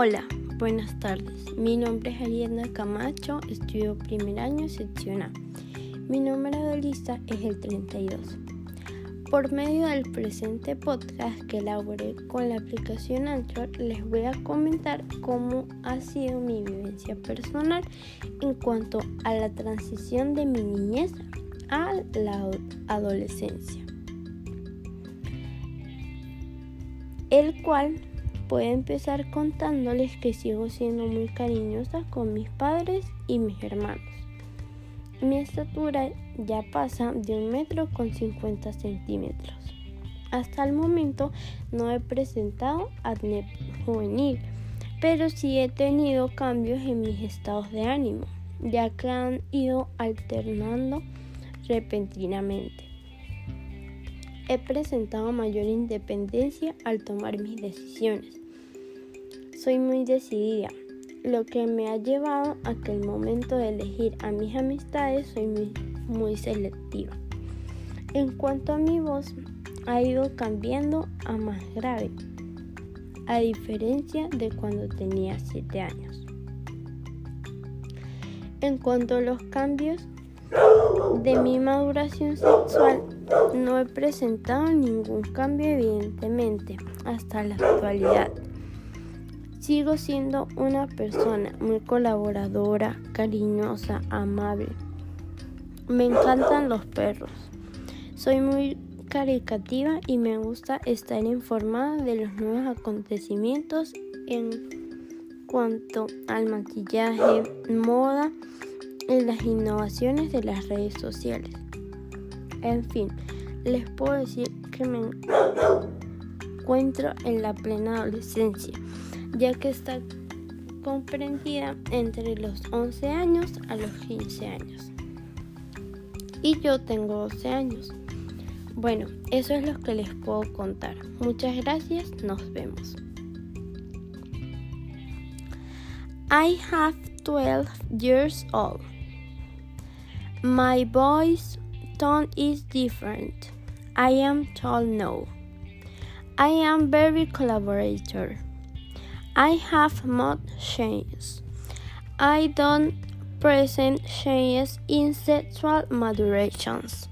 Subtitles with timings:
[0.00, 0.24] Hola,
[0.58, 1.56] buenas tardes.
[1.56, 5.32] Mi nombre es Ariadna Camacho, estudio primer año sección A.
[6.08, 8.38] Mi número de lista es el 32.
[9.28, 15.02] Por medio del presente podcast que elaboré con la aplicación Anchor, les voy a comentar
[15.20, 17.82] cómo ha sido mi vivencia personal
[18.40, 21.10] en cuanto a la transición de mi niñez
[21.70, 22.48] a la
[22.86, 23.84] adolescencia.
[27.30, 28.00] El cual
[28.48, 34.02] puede empezar contándoles que sigo siendo muy cariñosa con mis padres y mis hermanos.
[35.20, 36.08] Mi estatura
[36.38, 39.56] ya pasa de un metro con 50 centímetros.
[40.30, 41.32] Hasta el momento
[41.72, 43.46] no he presentado acné
[43.84, 44.38] juvenil,
[45.00, 48.26] pero sí he tenido cambios en mis estados de ánimo,
[48.60, 51.02] ya que han ido alternando
[51.66, 52.87] repentinamente.
[54.50, 58.40] He presentado mayor independencia al tomar mis decisiones.
[59.62, 60.68] Soy muy decidida,
[61.22, 65.70] lo que me ha llevado a que el momento de elegir a mis amistades soy
[66.06, 67.14] muy, selectiva.
[68.14, 69.34] En cuanto a mi voz,
[69.86, 72.10] ha ido cambiando a más grave,
[73.26, 76.24] a diferencia de cuando tenía 7 años.
[78.62, 80.08] En cuanto a los cambios
[81.22, 83.17] de mi maduración sexual,
[83.54, 88.30] no he presentado ningún cambio evidentemente hasta la actualidad.
[89.60, 94.68] Sigo siendo una persona muy colaboradora, cariñosa, amable.
[95.88, 97.30] Me encantan los perros.
[98.14, 98.76] Soy muy
[99.08, 103.92] caricativa y me gusta estar informada de los nuevos acontecimientos
[104.26, 108.30] en cuanto al maquillaje, moda
[109.08, 111.67] y las innovaciones de las redes sociales.
[112.62, 113.08] En fin,
[113.64, 115.10] les puedo decir que me
[116.58, 118.74] encuentro en la plena adolescencia
[119.36, 120.00] ya que está
[120.82, 124.90] comprendida entre los 11 años a los 15 años.
[126.42, 127.92] Y yo tengo 12 años.
[128.74, 130.96] Bueno, eso es lo que les puedo contar.
[131.20, 132.96] Muchas gracias, nos vemos.
[136.30, 136.94] I have
[137.24, 138.80] 12 years old.
[140.42, 141.58] My voice
[141.98, 143.50] tone is different.
[143.96, 145.26] I am tall now.
[146.38, 148.38] I am very collaborator.
[149.34, 151.42] I have mod changes.
[152.18, 152.94] I don't
[153.40, 157.08] present changes in sexual madurations.